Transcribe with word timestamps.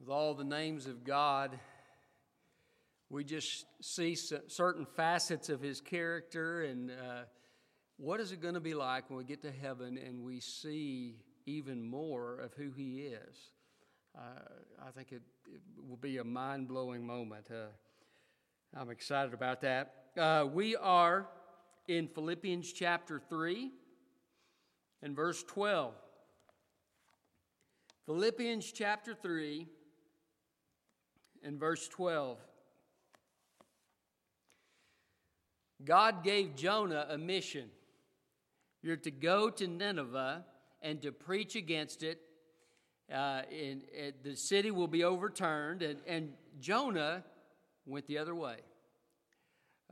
with 0.00 0.08
all 0.08 0.32
the 0.32 0.44
names 0.44 0.86
of 0.86 1.04
God, 1.04 1.58
we 3.10 3.22
just 3.22 3.66
see 3.82 4.14
certain 4.14 4.86
facets 4.96 5.50
of 5.50 5.60
his 5.60 5.80
character 5.80 6.62
and 6.62 6.90
uh, 6.90 7.22
what 7.98 8.18
is 8.18 8.32
it 8.32 8.40
going 8.40 8.54
to 8.54 8.60
be 8.60 8.72
like 8.72 9.10
when 9.10 9.18
we 9.18 9.24
get 9.24 9.42
to 9.42 9.52
heaven 9.52 9.98
and 9.98 10.24
we 10.24 10.40
see 10.40 11.16
even 11.44 11.82
more 11.82 12.38
of 12.38 12.54
who 12.54 12.70
he 12.70 13.00
is. 13.00 13.50
Uh, 14.16 14.20
I 14.86 14.90
think 14.90 15.12
it, 15.12 15.22
it, 15.46 15.60
will 15.86 15.96
be 15.96 16.16
a 16.16 16.24
mind 16.24 16.68
blowing 16.68 17.06
moment. 17.06 17.48
Uh, 17.50 17.66
I'm 18.74 18.90
excited 18.90 19.34
about 19.34 19.60
that. 19.60 19.94
Uh, 20.18 20.46
we 20.50 20.76
are 20.76 21.28
in 21.88 22.08
Philippians 22.08 22.72
chapter 22.72 23.20
3 23.28 23.70
and 25.02 25.14
verse 25.14 25.42
12. 25.42 25.92
Philippians 28.06 28.72
chapter 28.72 29.14
3 29.14 29.68
and 31.44 31.58
verse 31.58 31.88
12. 31.88 32.38
God 35.84 36.22
gave 36.22 36.56
Jonah 36.56 37.06
a 37.08 37.16
mission. 37.16 37.70
You're 38.82 38.96
to 38.98 39.10
go 39.10 39.50
to 39.50 39.66
Nineveh 39.66 40.44
and 40.82 41.02
to 41.02 41.12
preach 41.12 41.56
against 41.56 42.02
it. 42.02 42.20
Uh, 43.10 43.42
and, 43.50 43.82
and, 43.98 44.12
the 44.22 44.36
city 44.36 44.70
will 44.70 44.88
be 44.88 45.04
overturned. 45.04 45.82
And, 45.82 46.00
and 46.06 46.32
Jonah 46.60 47.24
went 47.86 48.06
the 48.06 48.18
other 48.18 48.34
way. 48.34 48.56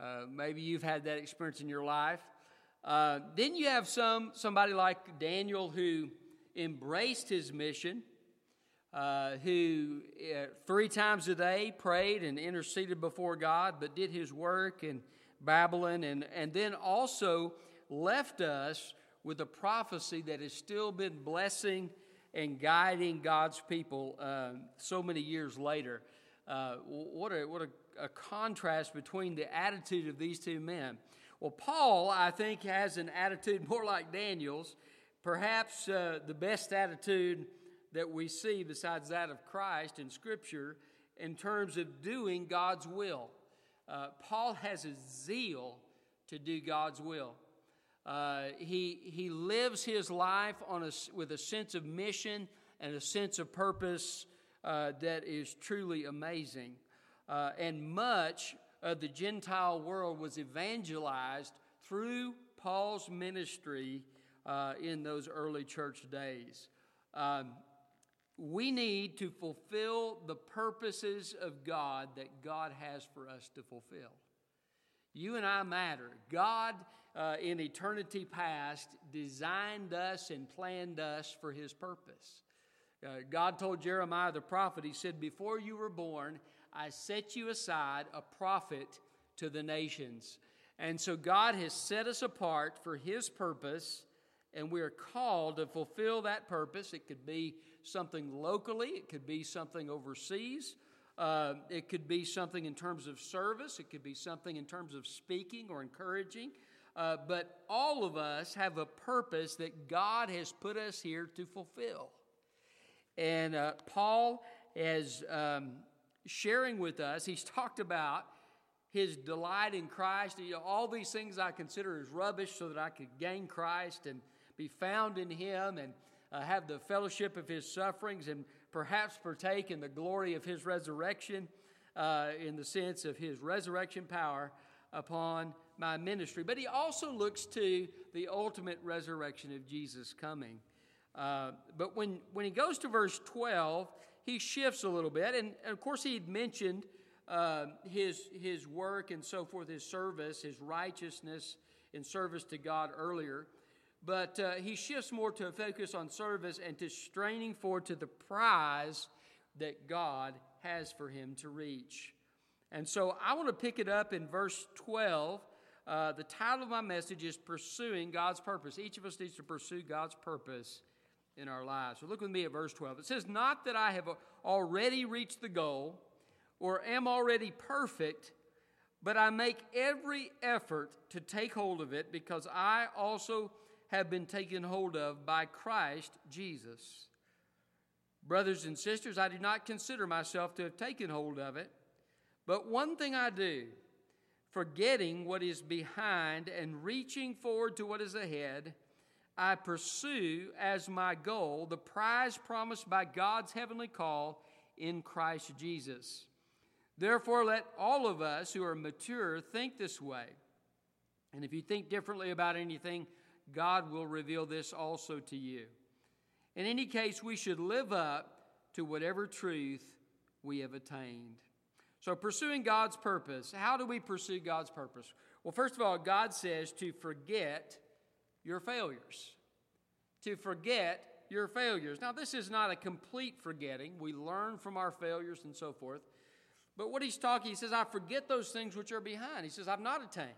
Uh, 0.00 0.26
maybe 0.30 0.62
you've 0.62 0.82
had 0.82 1.04
that 1.04 1.18
experience 1.18 1.60
in 1.60 1.68
your 1.68 1.82
life. 1.82 2.20
Uh, 2.84 3.18
then 3.34 3.56
you 3.56 3.66
have 3.66 3.88
some 3.88 4.30
somebody 4.34 4.72
like 4.72 5.18
Daniel 5.18 5.68
who 5.68 6.08
embraced 6.54 7.28
his 7.28 7.52
mission, 7.52 8.02
uh, 8.92 9.36
who 9.44 10.00
uh, 10.34 10.46
three 10.66 10.88
times 10.88 11.28
a 11.28 11.34
day 11.34 11.72
prayed 11.76 12.22
and 12.22 12.38
interceded 12.38 13.00
before 13.00 13.36
God, 13.36 13.74
but 13.80 13.94
did 13.94 14.10
his 14.10 14.32
work 14.32 14.82
in 14.82 15.00
Babylon, 15.40 16.04
and, 16.04 16.24
and 16.34 16.52
then 16.52 16.74
also 16.74 17.52
left 17.90 18.40
us 18.40 18.94
with 19.24 19.40
a 19.40 19.46
prophecy 19.46 20.22
that 20.22 20.40
has 20.40 20.52
still 20.52 20.90
been 20.90 21.22
blessing 21.22 21.90
and 22.34 22.60
guiding 22.60 23.20
God's 23.20 23.60
people 23.68 24.16
uh, 24.20 24.50
so 24.76 25.02
many 25.02 25.20
years 25.20 25.58
later. 25.58 26.02
Uh, 26.46 26.76
what 26.86 27.32
a, 27.32 27.44
what 27.46 27.62
a, 27.62 28.04
a, 28.04 28.08
contrast 28.08 28.94
between 28.94 29.34
the 29.34 29.54
attitude 29.54 30.08
of 30.08 30.18
these 30.18 30.38
two 30.38 30.60
men. 30.60 30.96
Well, 31.40 31.50
Paul, 31.50 32.10
I 32.10 32.30
think, 32.30 32.62
has 32.62 32.96
an 32.96 33.10
attitude 33.10 33.68
more 33.68 33.84
like 33.84 34.12
Daniel's, 34.12 34.76
perhaps 35.22 35.88
uh, 35.88 36.20
the 36.26 36.34
best 36.34 36.72
attitude 36.72 37.46
that 37.92 38.10
we 38.10 38.28
see 38.28 38.62
besides 38.62 39.08
that 39.08 39.30
of 39.30 39.44
Christ 39.44 39.98
in 39.98 40.10
Scripture 40.10 40.76
in 41.16 41.34
terms 41.34 41.76
of 41.76 42.02
doing 42.02 42.46
God's 42.46 42.86
will. 42.86 43.30
Uh, 43.88 44.08
Paul 44.22 44.54
has 44.54 44.84
a 44.84 44.92
zeal 45.10 45.78
to 46.28 46.38
do 46.38 46.60
God's 46.60 47.00
will. 47.00 47.34
Uh, 48.04 48.48
he, 48.58 49.00
he 49.04 49.30
lives 49.30 49.84
his 49.84 50.10
life 50.10 50.56
on 50.66 50.82
a, 50.82 50.90
with 51.14 51.32
a 51.32 51.38
sense 51.38 51.74
of 51.74 51.84
mission 51.84 52.48
and 52.80 52.94
a 52.94 53.00
sense 53.00 53.38
of 53.38 53.52
purpose 53.52 54.26
uh, 54.64 54.92
that 55.00 55.24
is 55.24 55.54
truly 55.60 56.04
amazing. 56.04 56.72
Uh, 57.28 57.50
and 57.58 57.82
much 57.82 58.56
of 58.82 59.00
the 59.00 59.08
Gentile 59.08 59.80
world 59.80 60.18
was 60.18 60.38
evangelized 60.38 61.52
through 61.86 62.34
Paul's 62.56 63.08
ministry 63.10 64.02
uh, 64.46 64.74
in 64.82 65.02
those 65.02 65.28
early 65.28 65.64
church 65.64 66.06
days. 66.10 66.68
Um, 67.14 67.52
we 68.38 68.70
need 68.70 69.18
to 69.18 69.30
fulfill 69.30 70.18
the 70.26 70.36
purposes 70.36 71.34
of 71.42 71.64
God 71.64 72.08
that 72.16 72.44
God 72.44 72.72
has 72.78 73.06
for 73.12 73.28
us 73.28 73.50
to 73.56 73.62
fulfill. 73.64 74.12
You 75.12 75.34
and 75.36 75.44
I 75.44 75.64
matter. 75.64 76.10
God, 76.30 76.76
uh, 77.16 77.34
in 77.42 77.58
eternity 77.60 78.24
past, 78.24 78.90
designed 79.12 79.92
us 79.92 80.30
and 80.30 80.48
planned 80.48 81.00
us 81.00 81.36
for 81.40 81.52
His 81.52 81.72
purpose. 81.72 82.44
Uh, 83.04 83.16
God 83.28 83.58
told 83.58 83.80
Jeremiah 83.82 84.30
the 84.30 84.40
prophet, 84.40 84.84
He 84.84 84.92
said, 84.92 85.20
Before 85.20 85.58
you 85.58 85.76
were 85.76 85.88
born, 85.88 86.38
I 86.72 86.90
set 86.90 87.34
you 87.34 87.48
aside 87.48 88.06
a 88.14 88.22
prophet 88.22 89.00
to 89.38 89.50
the 89.50 89.62
nations. 89.62 90.38
And 90.78 91.00
so 91.00 91.16
God 91.16 91.56
has 91.56 91.72
set 91.72 92.06
us 92.06 92.22
apart 92.22 92.78
for 92.84 92.96
His 92.96 93.28
purpose, 93.28 94.02
and 94.54 94.70
we 94.70 94.80
are 94.80 94.90
called 94.90 95.56
to 95.56 95.66
fulfill 95.66 96.22
that 96.22 96.48
purpose. 96.48 96.92
It 96.92 97.08
could 97.08 97.26
be 97.26 97.56
something 97.88 98.32
locally, 98.32 98.88
it 98.88 99.08
could 99.08 99.26
be 99.26 99.42
something 99.42 99.90
overseas. 99.90 100.76
Uh, 101.16 101.54
it 101.68 101.88
could 101.88 102.06
be 102.06 102.24
something 102.24 102.64
in 102.64 102.74
terms 102.74 103.08
of 103.08 103.18
service, 103.18 103.80
it 103.80 103.90
could 103.90 104.04
be 104.04 104.14
something 104.14 104.56
in 104.56 104.64
terms 104.64 104.94
of 104.94 105.06
speaking 105.06 105.66
or 105.68 105.82
encouraging. 105.82 106.52
Uh, 106.94 107.16
but 107.26 107.60
all 107.68 108.04
of 108.04 108.16
us 108.16 108.54
have 108.54 108.78
a 108.78 108.86
purpose 108.86 109.56
that 109.56 109.88
God 109.88 110.30
has 110.30 110.52
put 110.52 110.76
us 110.76 111.00
here 111.00 111.28
to 111.36 111.46
fulfill. 111.46 112.10
And 113.16 113.54
uh, 113.54 113.72
Paul 113.86 114.44
is 114.76 115.24
um, 115.28 115.72
sharing 116.26 116.78
with 116.78 117.00
us, 117.00 117.24
he's 117.24 117.42
talked 117.42 117.80
about 117.80 118.24
his 118.92 119.16
delight 119.16 119.74
in 119.74 119.86
Christ. 119.86 120.38
You 120.38 120.52
know, 120.52 120.62
all 120.64 120.88
these 120.88 121.10
things 121.10 121.38
I 121.38 121.50
consider 121.50 122.00
as 122.00 122.08
rubbish 122.08 122.52
so 122.56 122.68
that 122.68 122.78
I 122.78 122.90
could 122.90 123.08
gain 123.20 123.46
Christ 123.46 124.06
and 124.06 124.20
be 124.56 124.68
found 124.68 125.18
in 125.18 125.30
him 125.30 125.78
and 125.78 125.92
uh, 126.32 126.40
have 126.40 126.66
the 126.66 126.78
fellowship 126.78 127.36
of 127.36 127.48
his 127.48 127.70
sufferings 127.70 128.28
and 128.28 128.44
perhaps 128.70 129.18
partake 129.22 129.70
in 129.70 129.80
the 129.80 129.88
glory 129.88 130.34
of 130.34 130.44
his 130.44 130.66
resurrection 130.66 131.48
uh, 131.96 132.28
in 132.44 132.56
the 132.56 132.64
sense 132.64 133.04
of 133.04 133.16
his 133.16 133.38
resurrection 133.40 134.04
power 134.04 134.52
upon 134.92 135.54
my 135.78 135.96
ministry. 135.96 136.42
But 136.42 136.58
he 136.58 136.66
also 136.66 137.12
looks 137.12 137.46
to 137.46 137.88
the 138.14 138.28
ultimate 138.28 138.78
resurrection 138.82 139.52
of 139.52 139.66
Jesus 139.66 140.14
coming. 140.18 140.60
Uh, 141.14 141.52
but 141.76 141.96
when, 141.96 142.18
when 142.32 142.44
he 142.44 142.50
goes 142.50 142.78
to 142.78 142.88
verse 142.88 143.20
12, 143.24 143.90
he 144.24 144.38
shifts 144.38 144.84
a 144.84 144.88
little 144.88 145.10
bit. 145.10 145.34
And, 145.34 145.52
and 145.64 145.72
of 145.72 145.80
course, 145.80 146.02
he 146.02 146.14
had 146.14 146.28
mentioned 146.28 146.84
uh, 147.26 147.66
his, 147.84 148.20
his 148.40 148.66
work 148.66 149.10
and 149.10 149.24
so 149.24 149.44
forth, 149.44 149.68
his 149.68 149.84
service, 149.84 150.42
his 150.42 150.60
righteousness 150.60 151.56
in 151.92 152.04
service 152.04 152.44
to 152.44 152.58
God 152.58 152.90
earlier. 152.96 153.46
But 154.04 154.38
uh, 154.38 154.52
he 154.52 154.76
shifts 154.76 155.12
more 155.12 155.32
to 155.32 155.48
a 155.48 155.52
focus 155.52 155.94
on 155.94 156.10
service 156.10 156.60
and 156.64 156.78
to 156.78 156.88
straining 156.88 157.54
forward 157.54 157.86
to 157.86 157.96
the 157.96 158.06
prize 158.06 159.08
that 159.58 159.88
God 159.88 160.34
has 160.62 160.92
for 160.92 161.08
him 161.08 161.34
to 161.40 161.48
reach. 161.48 162.14
And 162.70 162.86
so 162.86 163.16
I 163.24 163.34
want 163.34 163.48
to 163.48 163.52
pick 163.52 163.78
it 163.78 163.88
up 163.88 164.12
in 164.12 164.28
verse 164.28 164.66
12. 164.76 165.40
Uh, 165.86 166.12
the 166.12 166.24
title 166.24 166.64
of 166.64 166.68
my 166.68 166.82
message 166.82 167.24
is 167.24 167.36
Pursuing 167.36 168.10
God's 168.10 168.40
Purpose. 168.40 168.78
Each 168.78 168.98
of 168.98 169.06
us 169.06 169.18
needs 169.18 169.36
to 169.36 169.42
pursue 169.42 169.82
God's 169.82 170.14
purpose 170.14 170.82
in 171.36 171.48
our 171.48 171.64
lives. 171.64 172.00
So 172.00 172.06
look 172.06 172.20
with 172.20 172.30
me 172.30 172.44
at 172.44 172.52
verse 172.52 172.74
12. 172.74 173.00
It 173.00 173.06
says, 173.06 173.26
Not 173.26 173.64
that 173.64 173.76
I 173.76 173.92
have 173.92 174.08
already 174.44 175.04
reached 175.04 175.40
the 175.40 175.48
goal 175.48 175.98
or 176.60 176.84
am 176.84 177.08
already 177.08 177.52
perfect, 177.52 178.32
but 179.02 179.16
I 179.16 179.30
make 179.30 179.58
every 179.74 180.30
effort 180.42 180.90
to 181.10 181.20
take 181.20 181.54
hold 181.54 181.80
of 181.80 181.92
it 181.92 182.12
because 182.12 182.46
I 182.52 182.86
also 182.96 183.50
have 183.88 184.10
been 184.10 184.26
taken 184.26 184.62
hold 184.62 184.96
of 184.96 185.24
by 185.26 185.44
Christ 185.44 186.12
Jesus. 186.30 187.08
Brothers 188.26 188.64
and 188.64 188.78
sisters, 188.78 189.18
I 189.18 189.28
do 189.28 189.38
not 189.38 189.66
consider 189.66 190.06
myself 190.06 190.54
to 190.56 190.62
have 190.64 190.76
taken 190.76 191.08
hold 191.10 191.38
of 191.38 191.56
it, 191.56 191.70
but 192.46 192.70
one 192.70 192.96
thing 192.96 193.14
I 193.14 193.30
do, 193.30 193.64
forgetting 194.50 195.24
what 195.24 195.42
is 195.42 195.62
behind 195.62 196.48
and 196.48 196.84
reaching 196.84 197.34
forward 197.34 197.76
to 197.76 197.86
what 197.86 198.00
is 198.00 198.14
ahead, 198.14 198.74
I 199.36 199.54
pursue 199.54 200.48
as 200.58 200.88
my 200.88 201.14
goal 201.14 201.66
the 201.66 201.76
prize 201.76 202.36
promised 202.36 202.90
by 202.90 203.04
God's 203.04 203.52
heavenly 203.52 203.88
call 203.88 204.42
in 204.76 205.00
Christ 205.00 205.52
Jesus. 205.58 206.26
Therefore, 206.98 207.44
let 207.44 207.64
all 207.78 208.06
of 208.06 208.20
us 208.20 208.52
who 208.52 208.64
are 208.64 208.74
mature 208.74 209.40
think 209.40 209.78
this 209.78 210.00
way. 210.00 210.26
And 211.32 211.44
if 211.44 211.52
you 211.52 211.62
think 211.62 211.88
differently 211.88 212.30
about 212.30 212.56
anything, 212.56 213.06
God 213.54 213.90
will 213.90 214.06
reveal 214.06 214.46
this 214.46 214.72
also 214.72 215.20
to 215.20 215.36
you. 215.36 215.64
In 216.56 216.66
any 216.66 216.86
case, 216.86 217.22
we 217.22 217.36
should 217.36 217.60
live 217.60 217.92
up 217.92 218.32
to 218.74 218.84
whatever 218.84 219.26
truth 219.26 219.84
we 220.42 220.60
have 220.60 220.74
attained. 220.74 221.36
So, 222.00 222.14
pursuing 222.14 222.62
God's 222.62 222.96
purpose, 222.96 223.52
how 223.56 223.76
do 223.76 223.86
we 223.86 224.00
pursue 224.00 224.40
God's 224.40 224.70
purpose? 224.70 225.12
Well, 225.42 225.52
first 225.52 225.74
of 225.74 225.82
all, 225.82 225.98
God 225.98 226.32
says 226.32 226.72
to 226.72 226.92
forget 226.92 227.76
your 228.44 228.60
failures. 228.60 229.32
To 230.24 230.36
forget 230.36 231.04
your 231.30 231.48
failures. 231.48 231.98
Now, 232.00 232.12
this 232.12 232.34
is 232.34 232.50
not 232.50 232.70
a 232.70 232.76
complete 232.76 233.36
forgetting. 233.42 233.92
We 233.98 234.12
learn 234.12 234.58
from 234.58 234.76
our 234.76 234.92
failures 234.92 235.40
and 235.44 235.54
so 235.54 235.72
forth. 235.72 236.02
But 236.76 236.92
what 236.92 237.02
he's 237.02 237.16
talking, 237.16 237.50
he 237.50 237.56
says, 237.56 237.72
I 237.72 237.84
forget 237.84 238.28
those 238.28 238.50
things 238.50 238.76
which 238.76 238.92
are 238.92 239.00
behind. 239.00 239.44
He 239.44 239.50
says, 239.50 239.68
I've 239.68 239.80
not 239.80 240.02
attained. 240.02 240.28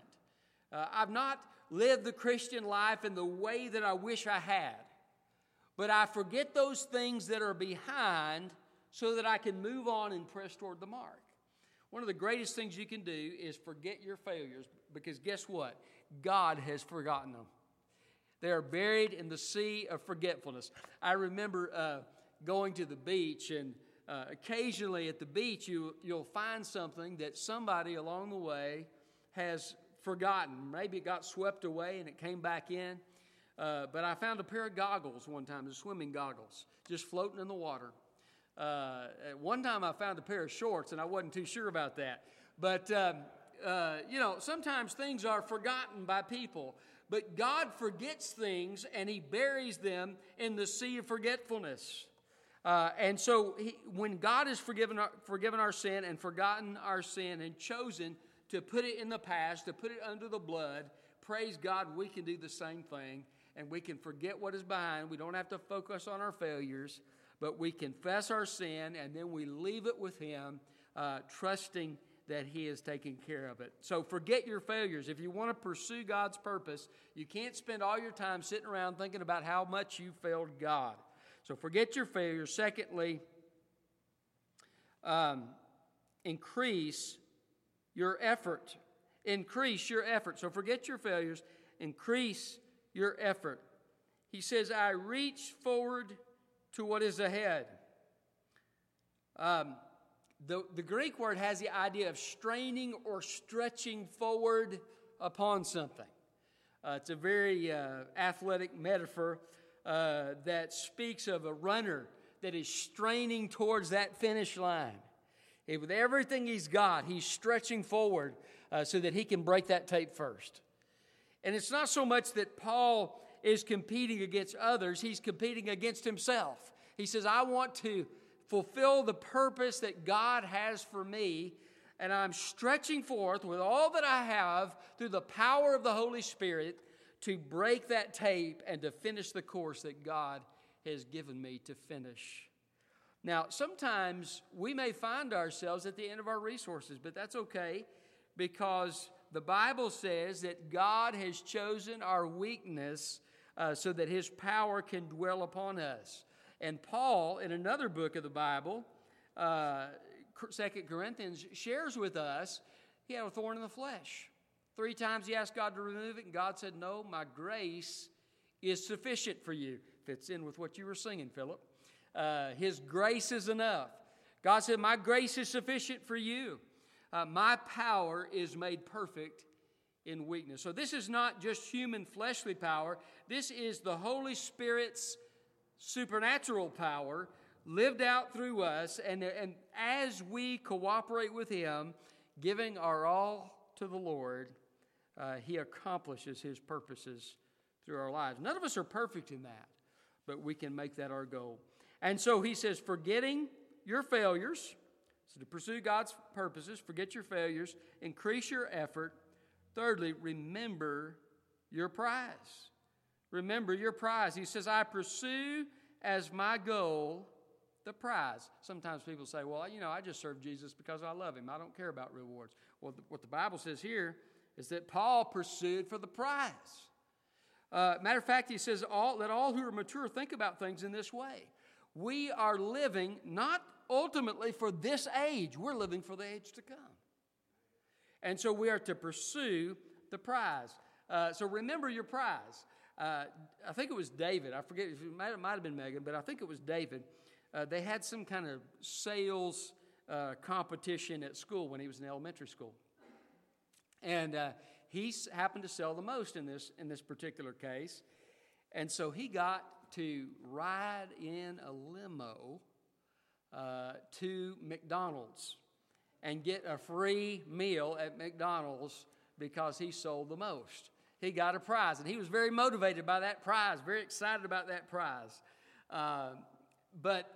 Uh, 0.72 0.86
I've 0.92 1.10
not 1.10 1.40
lived 1.70 2.04
the 2.04 2.12
Christian 2.12 2.64
life 2.64 3.04
in 3.04 3.14
the 3.14 3.24
way 3.24 3.68
that 3.68 3.82
I 3.82 3.92
wish 3.92 4.26
I 4.26 4.38
had. 4.38 4.76
But 5.76 5.90
I 5.90 6.06
forget 6.06 6.54
those 6.54 6.82
things 6.82 7.28
that 7.28 7.40
are 7.40 7.54
behind 7.54 8.50
so 8.90 9.16
that 9.16 9.24
I 9.24 9.38
can 9.38 9.62
move 9.62 9.88
on 9.88 10.12
and 10.12 10.28
press 10.28 10.56
toward 10.56 10.80
the 10.80 10.86
mark. 10.86 11.20
One 11.90 12.02
of 12.02 12.06
the 12.06 12.14
greatest 12.14 12.54
things 12.54 12.76
you 12.76 12.86
can 12.86 13.02
do 13.02 13.32
is 13.40 13.56
forget 13.56 14.02
your 14.02 14.16
failures 14.16 14.66
because 14.92 15.18
guess 15.18 15.48
what? 15.48 15.76
God 16.22 16.58
has 16.58 16.82
forgotten 16.82 17.32
them. 17.32 17.46
They 18.40 18.50
are 18.50 18.62
buried 18.62 19.12
in 19.12 19.28
the 19.28 19.38
sea 19.38 19.86
of 19.90 20.02
forgetfulness. 20.02 20.70
I 21.02 21.12
remember 21.12 21.70
uh, 21.74 21.98
going 22.44 22.72
to 22.74 22.86
the 22.86 22.96
beach, 22.96 23.50
and 23.50 23.74
uh, 24.08 24.24
occasionally 24.30 25.08
at 25.08 25.18
the 25.18 25.26
beach, 25.26 25.68
you, 25.68 25.94
you'll 26.02 26.24
find 26.24 26.64
something 26.64 27.16
that 27.18 27.36
somebody 27.36 27.94
along 27.94 28.30
the 28.30 28.36
way 28.36 28.86
has 29.32 29.74
forgotten. 30.02 30.70
Maybe 30.70 30.98
it 30.98 31.04
got 31.04 31.24
swept 31.24 31.64
away 31.64 31.98
and 31.98 32.08
it 32.08 32.18
came 32.18 32.40
back 32.40 32.70
in. 32.70 32.98
Uh, 33.58 33.86
but 33.92 34.04
I 34.04 34.14
found 34.14 34.40
a 34.40 34.44
pair 34.44 34.66
of 34.66 34.74
goggles 34.74 35.28
one 35.28 35.44
time, 35.44 35.66
the 35.66 35.74
swimming 35.74 36.12
goggles, 36.12 36.64
just 36.88 37.04
floating 37.10 37.40
in 37.40 37.48
the 37.48 37.54
water. 37.54 37.92
Uh, 38.56 39.08
at 39.30 39.38
one 39.38 39.62
time, 39.62 39.84
I 39.84 39.92
found 39.92 40.18
a 40.18 40.22
pair 40.22 40.44
of 40.44 40.50
shorts, 40.50 40.92
and 40.92 41.00
I 41.00 41.04
wasn't 41.04 41.32
too 41.32 41.44
sure 41.44 41.68
about 41.68 41.96
that. 41.96 42.22
But, 42.58 42.90
um, 42.90 43.16
uh, 43.64 43.98
you 44.08 44.18
know, 44.18 44.36
sometimes 44.38 44.94
things 44.94 45.24
are 45.24 45.42
forgotten 45.42 46.04
by 46.04 46.22
people. 46.22 46.74
But 47.10 47.36
God 47.36 47.68
forgets 47.76 48.30
things 48.32 48.86
and 48.94 49.08
He 49.08 49.18
buries 49.18 49.78
them 49.78 50.16
in 50.38 50.56
the 50.56 50.66
sea 50.66 50.98
of 50.98 51.06
forgetfulness. 51.06 52.06
Uh, 52.64 52.90
and 52.98 53.18
so, 53.18 53.54
he, 53.58 53.76
when 53.94 54.18
God 54.18 54.46
has 54.46 54.60
forgiven 54.60 54.98
our, 54.98 55.10
forgiven 55.24 55.58
our 55.58 55.72
sin 55.72 56.04
and 56.04 56.20
forgotten 56.20 56.76
our 56.76 57.02
sin 57.02 57.40
and 57.40 57.58
chosen 57.58 58.16
to 58.50 58.60
put 58.60 58.84
it 58.84 58.98
in 58.98 59.08
the 59.08 59.18
past, 59.18 59.66
to 59.66 59.72
put 59.72 59.90
it 59.90 59.98
under 60.08 60.28
the 60.28 60.38
blood, 60.38 60.90
praise 61.20 61.56
God, 61.56 61.96
we 61.96 62.08
can 62.08 62.24
do 62.24 62.36
the 62.36 62.48
same 62.48 62.82
thing 62.82 63.24
and 63.56 63.70
we 63.70 63.80
can 63.80 63.98
forget 63.98 64.40
what 64.40 64.54
is 64.54 64.62
behind. 64.62 65.10
We 65.10 65.16
don't 65.16 65.34
have 65.34 65.48
to 65.50 65.58
focus 65.58 66.06
on 66.06 66.20
our 66.20 66.32
failures 66.32 67.00
but 67.40 67.58
we 67.58 67.72
confess 67.72 68.30
our 68.30 68.44
sin 68.44 68.94
and 68.94 69.14
then 69.14 69.32
we 69.32 69.46
leave 69.46 69.86
it 69.86 69.98
with 69.98 70.18
Him, 70.18 70.60
uh, 70.94 71.20
trusting 71.38 71.96
that 72.28 72.46
He 72.46 72.68
is 72.68 72.80
taking 72.80 73.16
care 73.16 73.48
of 73.48 73.60
it. 73.60 73.72
So 73.80 74.02
forget 74.02 74.46
your 74.46 74.60
failures. 74.60 75.08
If 75.08 75.18
you 75.18 75.30
want 75.30 75.50
to 75.50 75.54
pursue 75.54 76.04
God's 76.04 76.36
purpose, 76.36 76.88
you 77.14 77.26
can't 77.26 77.56
spend 77.56 77.82
all 77.82 77.98
your 77.98 78.12
time 78.12 78.42
sitting 78.42 78.66
around 78.66 78.98
thinking 78.98 79.22
about 79.22 79.42
how 79.42 79.64
much 79.64 79.98
you 79.98 80.12
failed 80.22 80.50
God. 80.60 80.94
So 81.44 81.56
forget 81.56 81.96
your 81.96 82.06
failures. 82.06 82.54
Secondly, 82.54 83.20
um, 85.02 85.44
increase 86.24 87.16
your 87.94 88.18
effort. 88.20 88.76
Increase 89.24 89.90
your 89.90 90.04
effort. 90.04 90.38
So 90.38 90.50
forget 90.50 90.88
your 90.88 90.98
failures, 90.98 91.42
increase 91.78 92.58
your 92.94 93.16
effort. 93.20 93.60
He 94.30 94.40
says, 94.40 94.70
I 94.70 94.90
reach 94.90 95.54
forward 95.62 96.16
to 96.74 96.84
what 96.84 97.02
is 97.02 97.18
ahead. 97.18 97.66
Um, 99.36 99.74
the, 100.46 100.64
the 100.74 100.82
Greek 100.82 101.18
word 101.18 101.36
has 101.36 101.58
the 101.58 101.74
idea 101.74 102.08
of 102.08 102.18
straining 102.18 102.94
or 103.04 103.20
stretching 103.20 104.06
forward 104.18 104.80
upon 105.20 105.64
something. 105.64 106.06
Uh, 106.82 106.94
it's 106.96 107.10
a 107.10 107.16
very 107.16 107.70
uh, 107.70 108.04
athletic 108.16 108.78
metaphor 108.78 109.40
uh, 109.84 110.34
that 110.44 110.72
speaks 110.72 111.28
of 111.28 111.44
a 111.44 111.52
runner 111.52 112.06
that 112.42 112.54
is 112.54 112.68
straining 112.68 113.48
towards 113.48 113.90
that 113.90 114.18
finish 114.18 114.56
line. 114.56 114.98
With 115.78 115.90
everything 115.90 116.46
he's 116.46 116.68
got, 116.68 117.04
he's 117.04 117.24
stretching 117.24 117.82
forward 117.82 118.34
uh, 118.72 118.84
so 118.84 118.98
that 119.00 119.14
he 119.14 119.24
can 119.24 119.42
break 119.42 119.68
that 119.68 119.86
tape 119.86 120.14
first. 120.14 120.62
And 121.44 121.54
it's 121.54 121.70
not 121.70 121.88
so 121.88 122.04
much 122.04 122.32
that 122.32 122.56
Paul 122.56 123.20
is 123.42 123.62
competing 123.62 124.22
against 124.22 124.54
others, 124.56 125.00
he's 125.00 125.20
competing 125.20 125.68
against 125.68 126.04
himself. 126.04 126.58
He 126.96 127.06
says, 127.06 127.24
I 127.24 127.42
want 127.42 127.74
to 127.76 128.06
fulfill 128.48 129.02
the 129.02 129.14
purpose 129.14 129.80
that 129.80 130.04
God 130.04 130.44
has 130.44 130.82
for 130.82 131.04
me, 131.04 131.54
and 131.98 132.12
I'm 132.12 132.32
stretching 132.32 133.02
forth 133.02 133.44
with 133.44 133.60
all 133.60 133.90
that 133.92 134.04
I 134.04 134.24
have 134.24 134.76
through 134.98 135.10
the 135.10 135.20
power 135.20 135.74
of 135.74 135.82
the 135.82 135.94
Holy 135.94 136.20
Spirit 136.20 136.78
to 137.22 137.38
break 137.38 137.88
that 137.88 138.12
tape 138.12 138.62
and 138.66 138.82
to 138.82 138.90
finish 138.90 139.32
the 139.32 139.42
course 139.42 139.82
that 139.82 140.04
God 140.04 140.42
has 140.84 141.04
given 141.04 141.40
me 141.40 141.60
to 141.64 141.74
finish. 141.74 142.49
Now, 143.22 143.46
sometimes 143.50 144.42
we 144.56 144.72
may 144.72 144.92
find 144.92 145.34
ourselves 145.34 145.84
at 145.84 145.96
the 145.96 146.08
end 146.08 146.20
of 146.20 146.28
our 146.28 146.40
resources, 146.40 146.98
but 146.98 147.14
that's 147.14 147.36
okay 147.36 147.84
because 148.36 149.10
the 149.32 149.40
Bible 149.40 149.90
says 149.90 150.40
that 150.40 150.70
God 150.70 151.14
has 151.14 151.40
chosen 151.40 152.02
our 152.02 152.26
weakness 152.26 153.20
uh, 153.56 153.74
so 153.74 153.92
that 153.92 154.08
his 154.08 154.28
power 154.28 154.80
can 154.80 155.06
dwell 155.08 155.42
upon 155.42 155.78
us. 155.78 156.24
And 156.60 156.82
Paul, 156.82 157.38
in 157.38 157.52
another 157.52 157.88
book 157.88 158.16
of 158.16 158.22
the 158.22 158.30
Bible, 158.30 158.84
uh, 159.36 159.86
Second 160.48 160.88
Corinthians, 160.88 161.44
shares 161.52 161.96
with 161.96 162.16
us 162.16 162.60
he 163.06 163.14
had 163.14 163.26
a 163.26 163.30
thorn 163.30 163.56
in 163.56 163.62
the 163.62 163.68
flesh. 163.68 164.30
Three 164.76 164.94
times 164.94 165.26
he 165.26 165.34
asked 165.34 165.54
God 165.54 165.74
to 165.74 165.82
remove 165.82 166.16
it, 166.16 166.24
and 166.24 166.32
God 166.32 166.58
said, 166.58 166.74
No, 166.78 167.04
my 167.08 167.24
grace 167.34 168.08
is 168.62 168.86
sufficient 168.86 169.44
for 169.44 169.52
you. 169.52 169.78
Fits 170.06 170.30
in 170.30 170.44
with 170.44 170.58
what 170.58 170.78
you 170.78 170.86
were 170.86 170.94
singing, 170.94 171.28
Philip. 171.28 171.60
Uh, 172.14 172.50
his 172.58 172.80
grace 172.80 173.32
is 173.32 173.48
enough. 173.48 173.90
God 174.42 174.60
said, 174.60 174.78
My 174.78 174.96
grace 174.96 175.38
is 175.38 175.48
sufficient 175.48 176.06
for 176.06 176.16
you. 176.16 176.58
Uh, 177.12 177.24
my 177.24 177.56
power 177.68 178.28
is 178.32 178.56
made 178.56 178.86
perfect 178.86 179.44
in 180.06 180.26
weakness. 180.26 180.62
So, 180.62 180.72
this 180.72 180.92
is 180.92 181.08
not 181.08 181.40
just 181.40 181.68
human 181.68 182.06
fleshly 182.06 182.54
power, 182.54 182.98
this 183.28 183.50
is 183.50 183.80
the 183.80 183.96
Holy 183.96 184.34
Spirit's 184.34 185.16
supernatural 185.78 186.68
power 186.68 187.28
lived 187.64 188.02
out 188.02 188.32
through 188.32 188.62
us. 188.62 188.98
And, 188.98 189.22
and 189.22 189.54
as 189.78 190.22
we 190.22 190.58
cooperate 190.58 191.32
with 191.32 191.48
Him, 191.48 191.94
giving 192.40 192.78
our 192.78 193.06
all 193.06 193.70
to 193.76 193.86
the 193.86 193.96
Lord, 193.96 194.48
uh, 195.18 195.34
He 195.36 195.58
accomplishes 195.58 196.40
His 196.40 196.58
purposes 196.58 197.36
through 197.84 197.98
our 197.98 198.10
lives. 198.10 198.38
None 198.40 198.56
of 198.56 198.62
us 198.62 198.76
are 198.76 198.84
perfect 198.84 199.30
in 199.30 199.42
that, 199.42 199.68
but 200.26 200.42
we 200.42 200.54
can 200.54 200.74
make 200.74 200.96
that 200.96 201.10
our 201.10 201.24
goal. 201.24 201.60
And 202.02 202.20
so 202.20 202.40
He 202.40 202.54
says, 202.54 202.78
forgetting 202.78 203.48
your 203.84 204.02
failures, 204.02 204.74
so 205.26 205.40
to 205.40 205.46
pursue 205.46 205.80
God's 205.80 206.14
purposes, 206.34 206.78
forget 206.78 207.14
your 207.14 207.24
failures, 207.24 207.74
increase 208.00 208.50
your 208.50 208.68
effort. 208.72 209.14
Thirdly, 209.74 210.12
remember 210.12 211.16
your 211.70 211.88
prize. 211.88 212.70
Remember 213.30 213.72
your 213.72 213.92
prize. 213.92 214.34
He 214.34 214.44
says, 214.44 214.66
I 214.66 214.82
pursue 214.82 215.66
as 216.02 216.32
my 216.32 216.58
goal 216.58 217.28
the 217.84 217.92
prize. 217.92 218.50
Sometimes 218.60 219.02
people 219.02 219.26
say, 219.26 219.44
well, 219.44 219.68
you 219.68 219.80
know, 219.80 219.90
I 219.90 220.00
just 220.00 220.20
serve 220.20 220.40
Jesus 220.40 220.74
because 220.74 221.02
I 221.02 221.12
love 221.12 221.36
him. 221.36 221.48
I 221.48 221.58
don't 221.58 221.76
care 221.76 221.88
about 221.88 222.12
rewards. 222.12 222.54
Well, 222.80 222.94
what 223.08 223.20
the 223.20 223.26
Bible 223.26 223.58
says 223.58 223.80
here 223.80 224.16
is 224.58 224.68
that 224.68 224.88
Paul 224.88 225.24
pursued 225.24 225.88
for 225.88 225.96
the 225.96 226.06
prize. 226.06 226.50
Uh, 227.72 227.94
matter 228.02 228.18
of 228.18 228.24
fact, 228.24 228.50
he 228.50 228.58
says, 228.58 228.82
all, 228.82 229.18
let 229.18 229.30
all 229.30 229.54
who 229.54 229.66
are 229.66 229.72
mature 229.72 230.08
think 230.08 230.32
about 230.32 230.58
things 230.58 230.82
in 230.82 230.90
this 230.90 231.12
way. 231.12 231.46
We 232.00 232.30
are 232.30 232.58
living 232.58 233.16
not 233.24 233.62
ultimately 233.90 234.52
for 234.52 234.70
this 234.70 235.06
age, 235.28 235.58
we're 235.58 235.74
living 235.74 236.00
for 236.00 236.16
the 236.16 236.24
age 236.24 236.52
to 236.52 236.62
come. 236.62 236.78
And 238.22 238.40
so 238.40 238.52
we 238.52 238.70
are 238.70 238.78
to 238.80 238.94
pursue 238.94 239.76
the 240.10 240.18
prize. 240.18 240.70
Uh, 241.10 241.32
so 241.32 241.46
remember 241.46 241.88
your 241.88 242.04
prize. 242.04 242.64
Uh, 242.96 243.24
I 243.68 243.72
think 243.72 243.90
it 243.90 243.94
was 243.94 244.08
David. 244.08 244.52
I 244.52 244.62
forget. 244.62 244.86
It 244.86 245.16
might, 245.16 245.32
it 245.32 245.38
might 245.38 245.52
have 245.52 245.62
been 245.62 245.76
Megan, 245.76 246.02
but 246.04 246.14
I 246.14 246.20
think 246.20 246.40
it 246.40 246.48
was 246.48 246.58
David. 246.58 247.02
Uh, 247.52 247.64
they 247.64 247.82
had 247.82 248.04
some 248.04 248.24
kind 248.24 248.46
of 248.46 248.60
sales 248.80 249.72
uh, 250.08 250.34
competition 250.42 251.22
at 251.22 251.36
school 251.36 251.68
when 251.68 251.80
he 251.80 251.86
was 251.86 252.00
in 252.00 252.06
elementary 252.06 252.46
school, 252.46 252.74
and 254.02 254.34
uh, 254.34 254.50
he 254.88 255.12
happened 255.32 255.62
to 255.62 255.68
sell 255.68 255.94
the 255.94 256.02
most 256.02 256.36
in 256.36 256.46
this 256.46 256.72
in 256.78 256.88
this 256.88 257.00
particular 257.00 257.52
case, 257.52 258.02
and 258.72 258.90
so 258.90 259.10
he 259.10 259.28
got 259.28 259.64
to 259.94 260.26
ride 260.50 261.08
in 261.20 261.60
a 261.66 261.72
limo 261.72 262.60
uh, 263.52 263.92
to 264.18 264.56
McDonald's 264.62 265.56
and 266.22 266.44
get 266.44 266.64
a 266.66 266.78
free 266.78 267.42
meal 267.48 267.96
at 268.00 268.18
McDonald's 268.18 269.06
because 269.38 269.78
he 269.78 269.90
sold 269.90 270.28
the 270.28 270.36
most. 270.36 270.90
He 271.20 271.32
got 271.32 271.54
a 271.54 271.60
prize, 271.60 271.98
and 271.98 272.08
he 272.08 272.16
was 272.16 272.28
very 272.28 272.50
motivated 272.50 273.04
by 273.04 273.20
that 273.20 273.42
prize, 273.42 273.78
very 273.84 274.00
excited 274.02 274.44
about 274.44 274.68
that 274.68 274.90
prize. 274.90 275.42
Uh, 275.90 276.30
but 277.02 277.26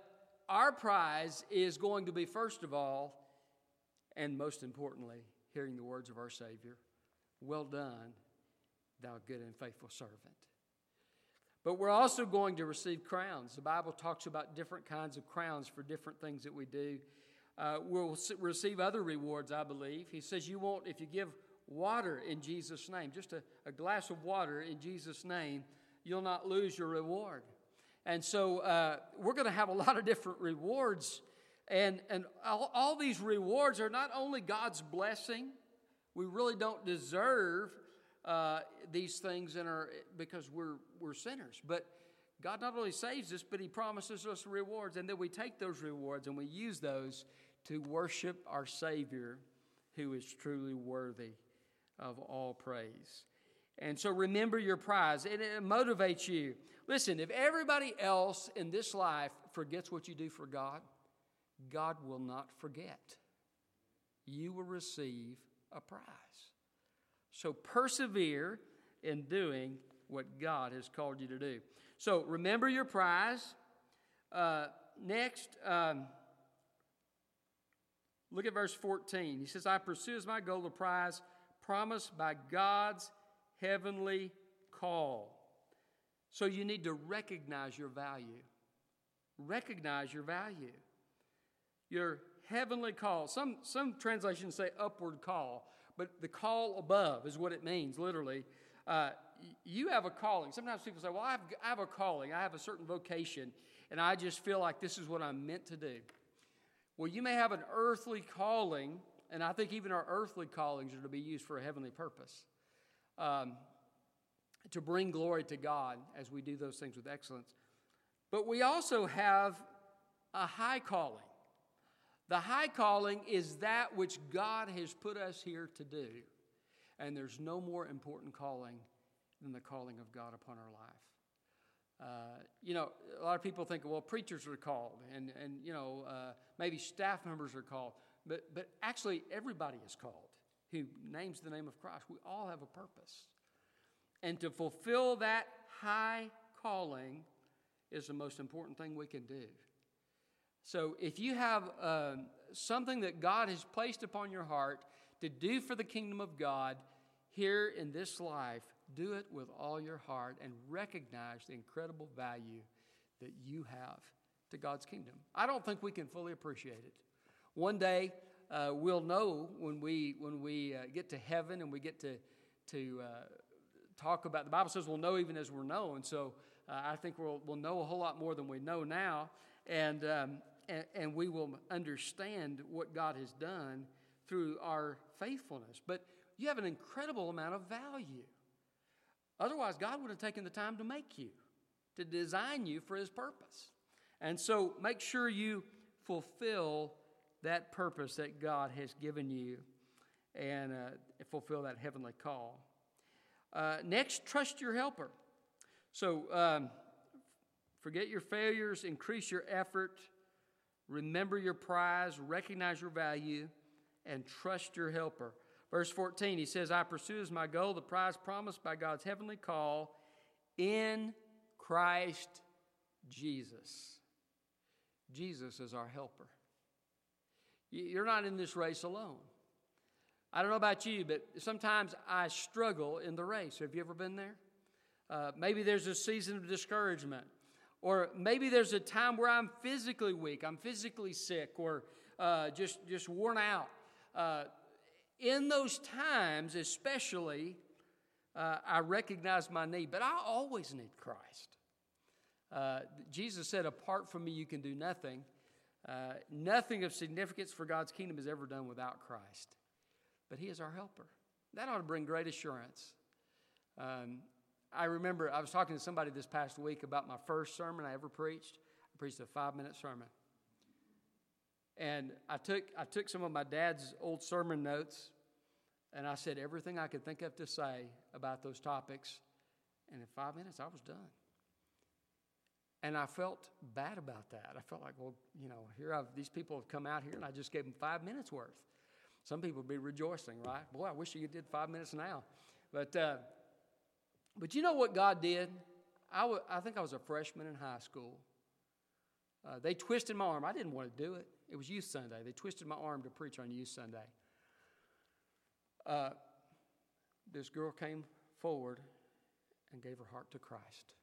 our 0.49 0.71
prize 0.71 1.43
is 1.51 1.77
going 1.77 2.05
to 2.05 2.11
be, 2.11 2.25
first 2.25 2.63
of 2.63 2.73
all, 2.73 3.25
and 4.15 4.37
most 4.37 4.63
importantly, 4.63 5.17
hearing 5.53 5.75
the 5.75 5.83
words 5.83 6.09
of 6.09 6.17
our 6.17 6.29
Savior 6.29 6.77
Well 7.41 7.65
done, 7.65 8.13
thou 9.01 9.17
good 9.27 9.41
and 9.41 9.55
faithful 9.55 9.89
servant. 9.89 10.19
But 11.65 11.79
we're 11.79 11.89
also 11.89 12.25
going 12.27 12.55
to 12.57 12.65
receive 12.65 13.03
crowns. 13.03 13.55
The 13.55 13.61
Bible 13.61 13.91
talks 13.91 14.27
about 14.27 14.55
different 14.55 14.85
kinds 14.85 15.17
of 15.17 15.27
crowns 15.27 15.67
for 15.67 15.81
different 15.81 16.21
things 16.21 16.43
that 16.43 16.53
we 16.53 16.65
do. 16.65 16.99
Uh, 17.57 17.77
we'll 17.81 18.15
receive 18.39 18.79
other 18.79 19.01
rewards, 19.01 19.51
I 19.51 19.63
believe. 19.63 20.05
He 20.11 20.21
says, 20.21 20.47
You 20.47 20.59
won't, 20.59 20.85
if 20.85 21.01
you 21.01 21.07
give 21.07 21.29
water 21.67 22.21
in 22.29 22.39
Jesus' 22.39 22.87
name, 22.87 23.11
just 23.15 23.33
a, 23.33 23.41
a 23.65 23.71
glass 23.71 24.11
of 24.11 24.23
water 24.23 24.61
in 24.61 24.79
Jesus' 24.79 25.25
name, 25.25 25.63
you'll 26.03 26.21
not 26.21 26.47
lose 26.47 26.77
your 26.77 26.87
reward. 26.87 27.41
And 28.05 28.23
so 28.23 28.59
uh, 28.59 28.97
we're 29.17 29.33
going 29.33 29.47
to 29.47 29.51
have 29.51 29.69
a 29.69 29.73
lot 29.73 29.97
of 29.97 30.05
different 30.05 30.39
rewards 30.39 31.21
And, 31.67 32.01
and 32.11 32.25
all, 32.45 32.69
all 32.75 32.95
these 32.95 33.19
rewards 33.19 33.79
are 33.79 33.89
not 33.89 34.11
only 34.15 34.41
God's 34.41 34.81
blessing, 34.83 35.47
we 36.13 36.25
really 36.25 36.55
don't 36.55 36.85
deserve 36.85 37.71
uh, 38.25 38.59
these 38.91 39.19
things 39.19 39.55
in 39.55 39.67
our, 39.67 39.89
because 40.17 40.49
we're, 40.51 40.75
we're 40.99 41.13
sinners. 41.13 41.61
But 41.65 41.85
God 42.41 42.61
not 42.61 42.75
only 42.77 42.91
saves 42.91 43.31
us, 43.33 43.43
but 43.43 43.59
He 43.59 43.67
promises 43.67 44.25
us 44.25 44.45
rewards. 44.45 44.97
And 44.97 45.07
then 45.07 45.17
we 45.17 45.29
take 45.29 45.59
those 45.59 45.81
rewards 45.81 46.27
and 46.27 46.35
we 46.35 46.45
use 46.45 46.79
those 46.79 47.25
to 47.67 47.81
worship 47.81 48.37
our 48.47 48.65
Savior 48.65 49.39
who 49.95 50.13
is 50.13 50.25
truly 50.25 50.73
worthy 50.73 51.33
of 51.99 52.19
all 52.19 52.53
praise. 52.53 53.23
And 53.79 53.99
so 53.99 54.09
remember 54.09 54.57
your 54.57 54.77
prize, 54.77 55.25
and 55.25 55.41
it 55.41 55.61
motivates 55.61 56.27
you. 56.27 56.55
Listen, 56.87 57.19
if 57.19 57.29
everybody 57.29 57.93
else 57.99 58.49
in 58.55 58.71
this 58.71 58.93
life 58.93 59.31
forgets 59.53 59.91
what 59.91 60.07
you 60.07 60.15
do 60.15 60.29
for 60.29 60.45
God, 60.45 60.81
God 61.71 61.97
will 62.05 62.19
not 62.19 62.49
forget. 62.57 63.15
You 64.25 64.53
will 64.53 64.63
receive 64.63 65.37
a 65.71 65.81
prize. 65.81 66.01
So 67.35 67.51
persevere 67.51 68.59
in 69.03 69.23
doing 69.23 69.75
what 70.07 70.39
God 70.39 70.71
has 70.71 70.89
called 70.89 71.19
you 71.19 71.27
to 71.27 71.37
do. 71.37 71.59
So 71.97 72.23
remember 72.23 72.69
your 72.69 72.85
prize. 72.85 73.55
Uh, 74.31 74.67
next, 75.03 75.49
um, 75.65 76.05
look 78.31 78.45
at 78.45 78.53
verse 78.53 78.73
14. 78.73 79.39
He 79.39 79.45
says, 79.47 79.65
I 79.65 79.79
pursue 79.79 80.15
as 80.15 80.25
my 80.25 80.39
goal 80.39 80.61
the 80.61 80.69
prize 80.69 81.21
promised 81.61 82.17
by 82.17 82.35
God's 82.49 83.11
heavenly 83.61 84.31
call. 84.71 85.37
So 86.31 86.45
you 86.45 86.63
need 86.63 86.85
to 86.85 86.93
recognize 86.93 87.77
your 87.77 87.89
value. 87.89 88.43
Recognize 89.37 90.13
your 90.13 90.23
value. 90.23 90.71
Your 91.89 92.19
heavenly 92.47 92.93
call. 92.93 93.27
Some, 93.27 93.57
some 93.63 93.95
translations 93.99 94.55
say 94.55 94.69
upward 94.79 95.19
call, 95.21 95.65
but 95.97 96.09
the 96.21 96.27
call 96.27 96.77
above 96.79 97.25
is 97.25 97.37
what 97.37 97.51
it 97.51 97.63
means, 97.63 97.97
literally. 97.97 98.43
Uh, 98.87 99.09
you 99.63 99.89
have 99.89 100.05
a 100.05 100.09
calling. 100.09 100.51
Sometimes 100.51 100.81
people 100.81 101.01
say, 101.01 101.09
Well, 101.09 101.21
I 101.21 101.31
have, 101.31 101.41
I 101.63 101.69
have 101.69 101.79
a 101.79 101.85
calling, 101.85 102.33
I 102.33 102.41
have 102.41 102.53
a 102.53 102.59
certain 102.59 102.85
vocation, 102.85 103.51
and 103.91 103.99
I 103.99 104.15
just 104.15 104.39
feel 104.39 104.59
like 104.59 104.79
this 104.79 104.97
is 104.97 105.07
what 105.07 105.21
I'm 105.21 105.45
meant 105.45 105.65
to 105.67 105.77
do. 105.77 105.95
Well, 106.97 107.07
you 107.07 107.21
may 107.21 107.33
have 107.33 107.51
an 107.51 107.61
earthly 107.73 108.21
calling, 108.21 108.99
and 109.29 109.43
I 109.43 109.51
think 109.51 109.73
even 109.73 109.91
our 109.91 110.05
earthly 110.07 110.45
callings 110.45 110.93
are 110.93 111.01
to 111.01 111.09
be 111.09 111.19
used 111.19 111.45
for 111.45 111.57
a 111.57 111.63
heavenly 111.63 111.89
purpose. 111.89 112.45
Um, 113.17 113.53
to 114.71 114.81
bring 114.81 115.11
glory 115.11 115.43
to 115.43 115.57
God 115.57 115.97
as 116.17 116.31
we 116.31 116.41
do 116.41 116.57
those 116.57 116.77
things 116.77 116.95
with 116.95 117.07
excellence. 117.07 117.53
But 118.31 118.47
we 118.47 118.61
also 118.61 119.05
have 119.05 119.55
a 120.33 120.47
high 120.47 120.79
calling. 120.79 121.23
The 122.29 122.39
high 122.39 122.67
calling 122.67 123.21
is 123.27 123.57
that 123.57 123.95
which 123.95 124.17
God 124.33 124.69
has 124.69 124.93
put 124.93 125.17
us 125.17 125.41
here 125.43 125.69
to 125.77 125.83
do. 125.83 126.07
And 126.97 127.15
there's 127.15 127.39
no 127.39 127.61
more 127.61 127.87
important 127.87 128.33
calling 128.33 128.75
than 129.41 129.51
the 129.51 129.59
calling 129.59 129.99
of 129.99 130.11
God 130.11 130.33
upon 130.33 130.57
our 130.57 130.71
life. 130.71 130.95
Uh, 132.01 132.43
you 132.63 132.73
know, 132.73 132.89
a 133.21 133.23
lot 133.23 133.35
of 133.35 133.43
people 133.43 133.63
think, 133.63 133.83
well, 133.85 134.01
preachers 134.01 134.47
are 134.47 134.57
called, 134.57 134.99
and, 135.15 135.31
and 135.41 135.53
you 135.63 135.71
know, 135.71 136.03
uh, 136.07 136.33
maybe 136.57 136.77
staff 136.77 137.25
members 137.25 137.55
are 137.55 137.61
called. 137.61 137.93
But, 138.25 138.43
but 138.53 138.67
actually, 138.81 139.23
everybody 139.31 139.77
is 139.85 139.95
called 139.95 140.29
who 140.71 140.83
names 141.11 141.39
the 141.39 141.49
name 141.49 141.67
of 141.67 141.79
Christ. 141.79 142.05
We 142.09 142.17
all 142.25 142.47
have 142.47 142.61
a 142.61 142.65
purpose. 142.65 143.27
And 144.23 144.39
to 144.39 144.49
fulfill 144.49 145.15
that 145.17 145.45
high 145.81 146.27
calling 146.61 147.23
is 147.91 148.07
the 148.07 148.13
most 148.13 148.39
important 148.39 148.77
thing 148.77 148.95
we 148.95 149.05
can 149.05 149.23
do. 149.25 149.43
So 150.65 150.95
if 150.99 151.19
you 151.19 151.35
have 151.35 151.63
uh, 151.79 152.13
something 152.51 153.01
that 153.01 153.19
God 153.19 153.49
has 153.49 153.63
placed 153.63 154.01
upon 154.01 154.31
your 154.31 154.43
heart 154.43 154.79
to 155.21 155.29
do 155.29 155.61
for 155.61 155.75
the 155.75 155.83
kingdom 155.83 156.19
of 156.19 156.39
God 156.39 156.77
here 157.29 157.71
in 157.77 157.91
this 157.91 158.19
life, 158.19 158.63
do 158.95 159.13
it 159.13 159.27
with 159.31 159.47
all 159.59 159.79
your 159.79 160.01
heart 160.07 160.37
and 160.43 160.53
recognize 160.67 161.41
the 161.47 161.53
incredible 161.53 162.09
value 162.17 162.61
that 163.21 163.29
you 163.45 163.63
have 163.69 163.99
to 164.49 164.57
God's 164.57 164.87
kingdom. 164.87 165.13
I 165.35 165.45
don't 165.45 165.63
think 165.63 165.83
we 165.83 165.91
can 165.91 166.07
fully 166.07 166.31
appreciate 166.31 166.83
it. 166.83 166.93
One 167.53 167.77
day, 167.77 168.11
uh, 168.49 168.71
we'll 168.73 169.01
know 169.01 169.49
when 169.59 169.79
we, 169.79 170.15
when 170.19 170.41
we 170.41 170.73
uh, 170.73 170.79
get 170.91 171.09
to 171.11 171.17
heaven 171.17 171.61
and 171.61 171.71
we 171.71 171.79
get 171.79 171.99
to, 171.99 172.15
to 172.71 173.01
uh, 173.03 173.05
talk 174.01 174.25
about, 174.25 174.45
the 174.45 174.51
Bible 174.51 174.71
says 174.71 174.87
we'll 174.87 174.97
know 174.97 175.19
even 175.19 175.37
as 175.37 175.51
we're 175.51 175.63
known. 175.63 176.01
So 176.03 176.33
uh, 176.67 176.81
I 176.85 176.95
think 176.95 177.19
we'll, 177.19 177.39
we'll 177.45 177.55
know 177.55 177.81
a 177.81 177.83
whole 177.83 177.99
lot 177.99 178.19
more 178.19 178.33
than 178.33 178.47
we 178.47 178.57
know 178.57 178.83
now. 178.83 179.29
And, 179.67 180.03
um, 180.05 180.37
and, 180.69 180.85
and 180.95 181.15
we 181.15 181.29
will 181.29 181.59
understand 181.69 182.61
what 182.69 182.93
God 182.93 183.15
has 183.19 183.31
done 183.33 183.85
through 184.27 184.57
our 184.61 184.97
faithfulness. 185.19 185.81
But 185.85 186.05
you 186.37 186.47
have 186.47 186.57
an 186.57 186.65
incredible 186.65 187.29
amount 187.29 187.53
of 187.53 187.61
value. 187.69 188.23
Otherwise, 189.39 189.75
God 189.79 190.01
would 190.01 190.09
have 190.09 190.19
taken 190.19 190.43
the 190.43 190.49
time 190.49 190.77
to 190.77 190.83
make 190.83 191.17
you, 191.17 191.29
to 191.97 192.05
design 192.05 192.65
you 192.65 192.81
for 192.81 192.95
His 192.95 193.09
purpose. 193.09 193.71
And 194.21 194.39
so 194.39 194.73
make 194.81 195.01
sure 195.01 195.27
you 195.29 195.63
fulfill 196.03 196.93
that 197.43 197.71
purpose 197.71 198.15
that 198.15 198.41
God 198.41 198.71
has 198.77 198.93
given 198.93 199.29
you 199.29 199.57
and 200.33 200.71
uh, 200.71 201.23
fulfill 201.29 201.63
that 201.63 201.77
heavenly 201.81 202.13
call. 202.21 202.65
Uh, 203.53 203.77
next, 203.83 204.25
trust 204.25 204.59
your 204.61 204.73
helper. 204.73 205.11
So 205.91 206.23
um, 206.33 206.69
forget 207.81 208.09
your 208.09 208.19
failures, 208.19 208.83
increase 208.83 209.31
your 209.31 209.43
effort, 209.49 209.99
remember 210.87 211.37
your 211.37 211.53
prize, 211.53 212.19
recognize 212.19 212.81
your 212.81 212.89
value, 212.89 213.47
and 214.05 214.23
trust 214.41 214.75
your 214.75 214.91
helper. 214.91 215.33
Verse 215.71 215.89
14, 215.89 216.37
he 216.37 216.45
says, 216.45 216.71
I 216.71 216.83
pursue 216.83 217.21
as 217.21 217.31
my 217.31 217.47
goal 217.47 217.73
the 217.73 217.81
prize 217.81 218.15
promised 218.17 218.63
by 218.63 218.75
God's 218.75 219.03
heavenly 219.03 219.35
call 219.35 219.95
in 220.57 221.13
Christ 221.57 222.29
Jesus. 223.09 223.99
Jesus 225.11 225.59
is 225.59 225.73
our 225.73 225.87
helper. 225.87 226.27
You're 227.71 228.05
not 228.05 228.25
in 228.25 228.37
this 228.37 228.55
race 228.55 228.83
alone. 228.83 229.17
I 230.31 230.41
don't 230.41 230.51
know 230.51 230.57
about 230.57 230.85
you, 230.85 231.05
but 231.05 231.21
sometimes 231.37 231.95
I 232.07 232.27
struggle 232.27 232.99
in 232.99 233.15
the 233.15 233.23
race. 233.23 233.59
Have 233.59 233.73
you 233.73 233.81
ever 233.81 233.93
been 233.93 234.15
there? 234.15 234.35
Uh, 235.09 235.31
maybe 235.37 235.63
there's 235.63 235.87
a 235.87 235.95
season 235.95 236.35
of 236.37 236.47
discouragement, 236.47 237.25
or 237.81 238.09
maybe 238.17 238.49
there's 238.49 238.73
a 238.73 238.79
time 238.79 239.17
where 239.17 239.29
I'm 239.29 239.49
physically 239.61 240.13
weak, 240.13 240.43
I'm 240.43 240.57
physically 240.57 241.13
sick, 241.13 241.51
or 241.57 241.83
uh, 242.19 242.49
just 242.49 242.79
just 242.87 243.09
worn 243.09 243.37
out. 243.37 243.67
Uh, 244.15 244.45
in 245.19 245.47
those 245.49 245.79
times, 245.79 246.55
especially, 246.55 247.57
uh, 248.35 248.57
I 248.67 248.79
recognize 248.79 249.49
my 249.49 249.65
need, 249.65 249.91
but 249.91 250.01
I 250.01 250.17
always 250.25 250.73
need 250.73 250.97
Christ. 250.97 251.57
Uh, 252.51 252.79
Jesus 253.11 253.47
said, 253.47 253.65
"Apart 253.65 254.09
from 254.09 254.23
me, 254.23 254.31
you 254.31 254.45
can 254.45 254.61
do 254.61 254.75
nothing." 254.75 255.23
Uh, 255.87 256.13
nothing 256.31 256.83
of 256.83 256.91
significance 256.93 257.53
for 257.53 257.63
God's 257.63 257.91
kingdom 257.91 258.17
is 258.17 258.27
ever 258.27 258.47
done 258.47 258.67
without 258.67 258.99
Christ, 258.99 259.55
but 260.31 260.39
He 260.39 260.47
is 260.47 260.59
our 260.59 260.71
helper. 260.71 261.05
That 261.53 261.69
ought 261.69 261.77
to 261.77 261.83
bring 261.83 262.05
great 262.05 262.27
assurance. 262.27 262.93
Um, 263.77 264.19
I 264.77 264.85
remember 264.85 265.31
I 265.31 265.39
was 265.39 265.51
talking 265.51 265.75
to 265.75 265.81
somebody 265.81 266.11
this 266.11 266.25
past 266.25 266.59
week 266.59 266.83
about 266.83 267.07
my 267.07 267.15
first 267.25 267.55
sermon 267.55 267.85
I 267.85 267.93
ever 267.93 268.09
preached. 268.09 268.59
I 268.93 268.97
preached 268.97 269.19
a 269.19 269.25
five 269.25 269.55
minute 269.55 269.75
sermon. 269.75 270.07
And 271.77 272.11
I 272.29 272.37
took, 272.37 272.63
I 272.77 272.85
took 272.85 273.09
some 273.09 273.23
of 273.23 273.31
my 273.31 273.43
dad's 273.43 273.93
old 274.01 274.23
sermon 274.23 274.63
notes 274.63 275.09
and 275.93 276.07
I 276.07 276.15
said 276.15 276.37
everything 276.37 276.77
I 276.77 276.87
could 276.87 277.03
think 277.03 277.21
of 277.21 277.35
to 277.37 277.47
say 277.47 277.87
about 278.13 278.43
those 278.43 278.59
topics. 278.59 279.19
And 279.91 280.01
in 280.01 280.07
five 280.15 280.35
minutes, 280.35 280.59
I 280.59 280.65
was 280.65 280.81
done. 280.81 280.95
And 282.83 282.97
I 282.97 283.05
felt 283.05 283.49
bad 283.73 283.97
about 283.97 284.29
that. 284.31 284.55
I 284.57 284.61
felt 284.61 284.81
like, 284.81 284.93
well, 284.97 285.15
you 285.41 285.49
know, 285.49 285.67
here 285.77 285.93
I've, 285.93 286.05
these 286.15 286.29
people 286.29 286.57
have 286.57 286.67
come 286.67 286.85
out 286.85 287.03
here 287.03 287.15
and 287.15 287.25
I 287.25 287.31
just 287.31 287.51
gave 287.51 287.63
them 287.63 287.73
five 287.79 288.03
minutes 288.03 288.31
worth. 288.31 288.55
Some 289.23 289.41
people 289.41 289.61
would 289.61 289.69
be 289.69 289.77
rejoicing, 289.77 290.41
right? 290.43 290.71
Boy, 290.71 290.85
I 290.85 290.91
wish 290.91 291.15
you 291.15 291.27
did 291.27 291.47
five 291.47 291.69
minutes 291.69 291.93
now. 291.93 292.23
But, 292.71 292.95
uh, 292.95 293.15
but 294.37 294.55
you 294.55 294.61
know 294.61 294.73
what 294.73 294.93
God 294.93 295.21
did? 295.21 295.49
I, 296.11 296.21
w- 296.21 296.41
I 296.49 296.59
think 296.59 296.77
I 296.77 296.81
was 296.81 296.93
a 296.93 296.99
freshman 296.99 297.47
in 297.47 297.55
high 297.55 297.79
school. 297.79 298.17
Uh, 299.45 299.59
they 299.61 299.73
twisted 299.73 300.15
my 300.15 300.25
arm. 300.25 300.43
I 300.45 300.53
didn't 300.53 300.71
want 300.71 300.95
to 300.95 301.03
do 301.03 301.15
it. 301.15 301.27
It 301.49 301.55
was 301.55 301.69
Youth 301.69 301.85
Sunday. 301.85 302.17
They 302.25 302.31
twisted 302.31 302.67
my 302.67 302.75
arm 302.75 303.03
to 303.03 303.09
preach 303.09 303.39
on 303.39 303.51
Youth 303.51 303.67
Sunday. 303.67 303.97
Uh, 305.85 306.11
this 307.31 307.49
girl 307.49 307.71
came 307.71 308.03
forward 308.39 308.79
and 309.71 309.83
gave 309.83 309.97
her 309.99 310.05
heart 310.11 310.31
to 310.31 310.39
Christ. 310.39 310.93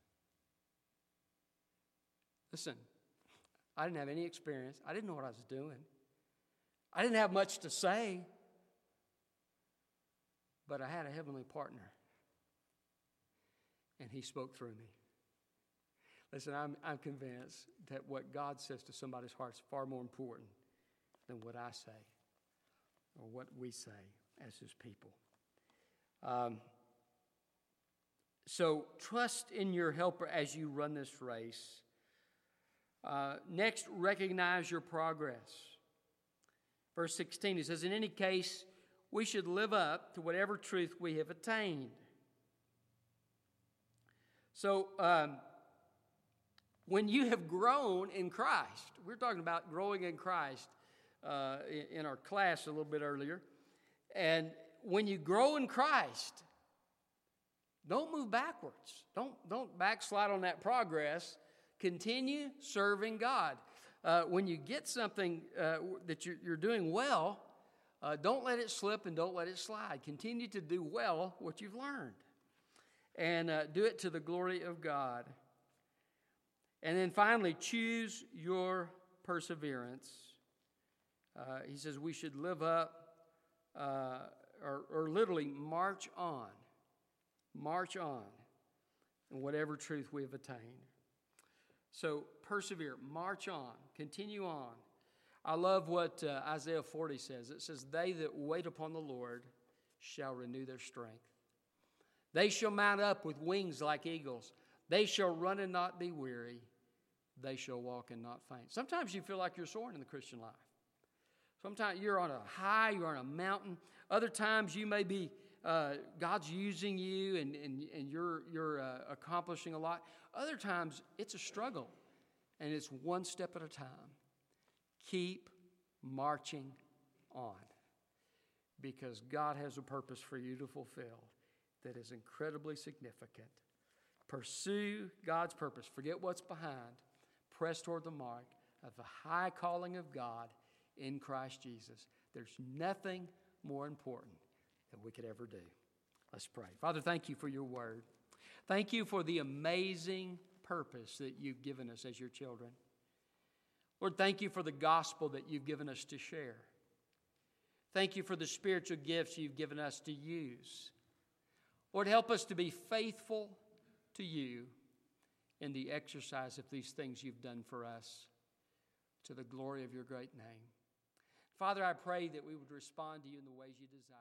Listen, 2.51 2.75
I 3.77 3.85
didn't 3.85 3.99
have 3.99 4.09
any 4.09 4.25
experience. 4.25 4.79
I 4.87 4.93
didn't 4.93 5.09
know 5.09 5.15
what 5.15 5.25
I 5.25 5.31
was 5.31 5.43
doing. 5.49 5.79
I 6.93 7.03
didn't 7.03 7.17
have 7.17 7.33
much 7.33 7.61
to 7.61 7.71
say, 7.71 8.21
but 10.69 10.83
I 10.83 10.89
had 10.89 11.07
a 11.07 11.11
heavenly 11.11 11.45
partner, 11.45 11.91
and 14.02 14.11
he 14.11 14.21
spoke 14.21 14.54
through 14.56 14.75
me. 14.75 14.90
Listen, 16.32 16.54
I'm, 16.54 16.76
I'm 16.85 16.99
convinced 16.99 17.71
that 17.90 18.00
what 18.09 18.35
God 18.35 18.61
says 18.61 18.82
to 18.85 18.92
somebody's 18.92 19.32
heart 19.32 19.54
is 19.54 19.62
far 19.71 19.87
more 19.87 20.00
important 20.00 20.49
than 21.28 21.37
what 21.40 21.54
I 21.56 21.71
say 21.71 21.92
or 23.21 23.28
what 23.30 23.47
we 23.59 23.71
say 23.71 23.90
as 24.47 24.56
His 24.56 24.73
people. 24.73 25.11
Um, 26.23 26.59
so 28.47 28.87
trust 28.99 29.52
in 29.52 29.73
your 29.73 29.92
helper 29.92 30.26
as 30.26 30.56
you 30.56 30.68
run 30.68 30.94
this 30.94 31.21
race. 31.21 31.82
Uh, 33.04 33.37
next, 33.50 33.87
recognize 33.90 34.71
your 34.71 34.80
progress. 34.80 35.37
Verse 36.97 37.14
16, 37.14 37.56
he 37.56 37.62
says, 37.62 37.85
In 37.85 37.92
any 37.92 38.09
case, 38.09 38.64
we 39.11 39.25
should 39.25 39.47
live 39.47 39.73
up 39.73 40.14
to 40.14 40.21
whatever 40.21 40.56
truth 40.56 40.94
we 40.99 41.16
have 41.18 41.30
attained. 41.30 41.90
So, 44.62 44.90
um, 45.00 45.38
when 46.87 47.09
you 47.09 47.31
have 47.31 47.49
grown 47.49 48.12
in 48.12 48.31
Christ, 48.31 48.92
we're 49.04 49.16
talking 49.16 49.40
about 49.40 49.69
growing 49.73 50.04
in 50.04 50.16
Christ 50.16 50.69
uh, 51.28 51.57
in, 51.92 52.07
our 52.07 52.14
class 52.14 52.66
a 52.66 52.71
little 52.71 52.85
bit 52.85 53.02
earlier. 53.02 53.42
And 54.14 54.52
when 54.85 55.09
you 55.09 55.19
grow 55.19 55.57
in 55.57 55.66
Christ, 55.66 56.45
don't 57.88 58.12
move 58.12 58.31
backwards. 58.31 59.02
Don't, 59.16 59.33
don't 59.50 59.76
backslide 59.81 60.31
on 60.31 60.42
that 60.42 60.62
progress. 60.62 61.38
Continue 61.81 62.50
serving 62.61 63.19
God. 63.19 63.57
Uh, 64.04 64.23
when 64.28 64.47
you 64.47 64.57
get 64.57 64.87
something 64.87 65.42
uh, 65.61 65.78
that 66.07 66.25
you're, 66.25 66.37
you're, 66.40 66.57
doing 66.57 66.92
well, 66.92 67.40
uh, 68.00 68.14
don't 68.14 68.45
let 68.45 68.61
it 68.61 68.71
slip 68.71 69.07
and 69.07 69.16
don't 69.16 69.35
let 69.35 69.49
it 69.49 69.59
slide. 69.59 70.02
Continue 70.04 70.47
to 70.47 70.61
do 70.61 70.85
well 70.85 71.35
what 71.40 71.61
you've 71.61 71.75
learned. 71.75 72.14
And 73.16 73.50
uh, 73.50 73.66
do 73.66 73.85
it 73.85 73.99
to 74.00 74.11
the 74.11 74.21
glory 74.21 74.62
of 74.62 74.81
God. 74.81 75.26
And 76.83 76.97
then 76.97 77.11
finally, 77.11 77.54
choose 77.59 78.25
your 78.35 78.90
perseverance. 79.25 80.09
Uh, 81.38 81.61
he 81.66 81.76
says 81.76 81.99
we 81.99 82.12
should 82.12 82.37
live 82.37 82.62
up 82.62 83.02
uh, 83.78 84.19
or, 84.62 84.83
or 84.92 85.09
literally 85.09 85.52
march 85.57 86.09
on, 86.16 86.49
march 87.54 87.97
on 87.97 88.25
in 89.31 89.40
whatever 89.40 89.76
truth 89.76 90.12
we 90.12 90.23
have 90.23 90.35
attained. 90.35 90.59
So 91.90 92.25
persevere, 92.42 92.97
march 93.12 93.49
on, 93.49 93.73
continue 93.97 94.47
on. 94.47 94.73
I 95.45 95.54
love 95.54 95.88
what 95.88 96.23
uh, 96.23 96.40
Isaiah 96.49 96.83
40 96.83 97.19
says. 97.19 97.50
It 97.50 97.62
says, 97.62 97.85
They 97.90 98.12
that 98.12 98.35
wait 98.35 98.66
upon 98.66 98.92
the 98.92 99.00
Lord 99.00 99.42
shall 99.99 100.35
renew 100.35 100.64
their 100.64 100.78
strength. 100.78 101.32
They 102.35 102.49
shall 102.49 102.71
mount 102.71 103.01
up 103.01 103.25
with 103.25 103.39
wings 103.39 103.83
like 103.83 104.07
eagles. 104.07 104.53
They 104.89 105.05
shall 105.07 105.35
run 105.35 105.61
and 105.61 105.73
not 105.73 106.01
be 106.01 106.11
weary. 106.11 106.61
They 107.43 107.57
shall 107.57 107.81
walk 107.81 108.11
and 108.11 108.23
not 108.23 108.41
faint. 108.49 108.73
Sometimes 108.73 109.15
you 109.15 109.23
feel 109.23 109.37
like 109.37 109.57
you're 109.57 109.67
soaring 109.67 109.95
in 109.95 110.01
the 110.01 110.07
Christian 110.07 110.41
life. 110.41 110.53
Sometimes 111.61 112.01
you're 112.01 112.19
on 112.19 112.31
a 112.31 112.41
high, 112.45 112.91
you're 112.91 113.07
on 113.07 113.17
a 113.17 113.25
mountain. 113.25 113.77
Other 114.11 114.29
times 114.29 114.75
you 114.75 114.87
may 114.87 115.03
be, 115.03 115.31
uh, 115.65 115.93
God's 116.19 116.51
using 116.51 116.99
you 116.99 117.37
and, 117.37 117.55
and, 117.55 117.87
and 117.97 118.11
you're, 118.11 118.43
you're 118.51 118.81
uh, 118.81 118.99
accomplishing 119.11 119.75
a 119.75 119.79
lot. 119.79 120.03
Other 120.35 120.57
times 120.57 121.03
it's 121.19 121.35
a 121.35 121.39
struggle 121.39 121.89
and 122.61 122.73
it's 122.73 122.91
one 122.91 123.25
step 123.25 123.51
at 123.57 123.62
a 123.62 123.69
time. 123.69 123.87
Keep 125.07 125.49
marching 126.03 126.73
on 127.35 127.55
because 128.81 129.23
God 129.31 129.57
has 129.57 129.79
a 129.79 129.83
purpose 129.83 130.19
for 130.19 130.37
you 130.37 130.57
to 130.57 130.67
fulfill 130.67 131.25
that 131.85 131.97
is 131.97 132.12
incredibly 132.12 132.77
significant. 132.77 133.49
Pursue 134.29 135.11
God's 135.27 135.55
purpose. 135.55 135.87
Forget 135.95 136.23
what's 136.23 136.41
behind. 136.41 136.97
Press 137.51 137.83
toward 137.83 138.05
the 138.05 138.11
mark 138.11 138.47
of 138.85 138.95
the 138.97 139.29
high 139.29 139.51
calling 139.51 139.97
of 139.97 140.12
God 140.12 140.49
in 140.97 141.19
Christ 141.19 141.62
Jesus. 141.62 142.07
There's 142.35 142.55
nothing 142.77 143.29
more 143.64 143.87
important 143.87 144.35
that 144.90 145.03
we 145.05 145.11
could 145.11 145.25
ever 145.25 145.47
do. 145.47 145.59
Let's 146.33 146.47
pray. 146.47 146.64
Father, 146.81 147.01
thank 147.01 147.29
you 147.29 147.35
for 147.35 147.49
your 147.49 147.64
word. 147.64 148.03
Thank 148.68 148.92
you 148.92 149.05
for 149.05 149.23
the 149.23 149.38
amazing 149.38 150.38
purpose 150.62 151.18
that 151.18 151.35
you've 151.38 151.62
given 151.62 151.90
us 151.90 152.05
as 152.05 152.18
your 152.18 152.29
children. 152.31 152.71
Lord, 154.01 154.16
thank 154.16 154.40
you 154.40 154.49
for 154.49 154.62
the 154.62 154.73
gospel 154.73 155.29
that 155.31 155.49
you've 155.49 155.64
given 155.64 155.88
us 155.88 156.05
to 156.07 156.18
share. 156.18 156.57
Thank 157.95 158.16
you 158.16 158.23
for 158.23 158.37
the 158.37 158.47
spiritual 158.47 158.97
gifts 159.05 159.37
you've 159.37 159.57
given 159.57 159.79
us 159.79 160.01
to 160.01 160.12
use. 160.12 160.90
Lord, 161.92 162.09
help 162.09 162.31
us 162.31 162.44
to 162.46 162.55
be 162.55 162.70
faithful 162.70 163.50
to 164.16 164.22
you 164.22 164.64
in 165.61 165.72
the 165.72 165.90
exercise 165.90 166.59
of 166.59 166.64
these 166.70 166.90
things 166.90 167.22
you've 167.22 167.42
done 167.42 167.62
for 167.68 167.85
us 167.85 168.26
to 169.26 169.35
the 169.35 169.44
glory 169.44 169.85
of 169.85 169.94
your 169.94 170.05
great 170.05 170.35
name. 170.37 170.68
Father, 171.59 171.85
I 171.85 171.92
pray 171.92 172.28
that 172.28 172.44
we 172.44 172.57
would 172.57 172.70
respond 172.70 173.22
to 173.22 173.28
you 173.28 173.38
in 173.38 173.44
the 173.44 173.52
ways 173.52 173.74
you 173.78 173.87
desire. 173.87 174.18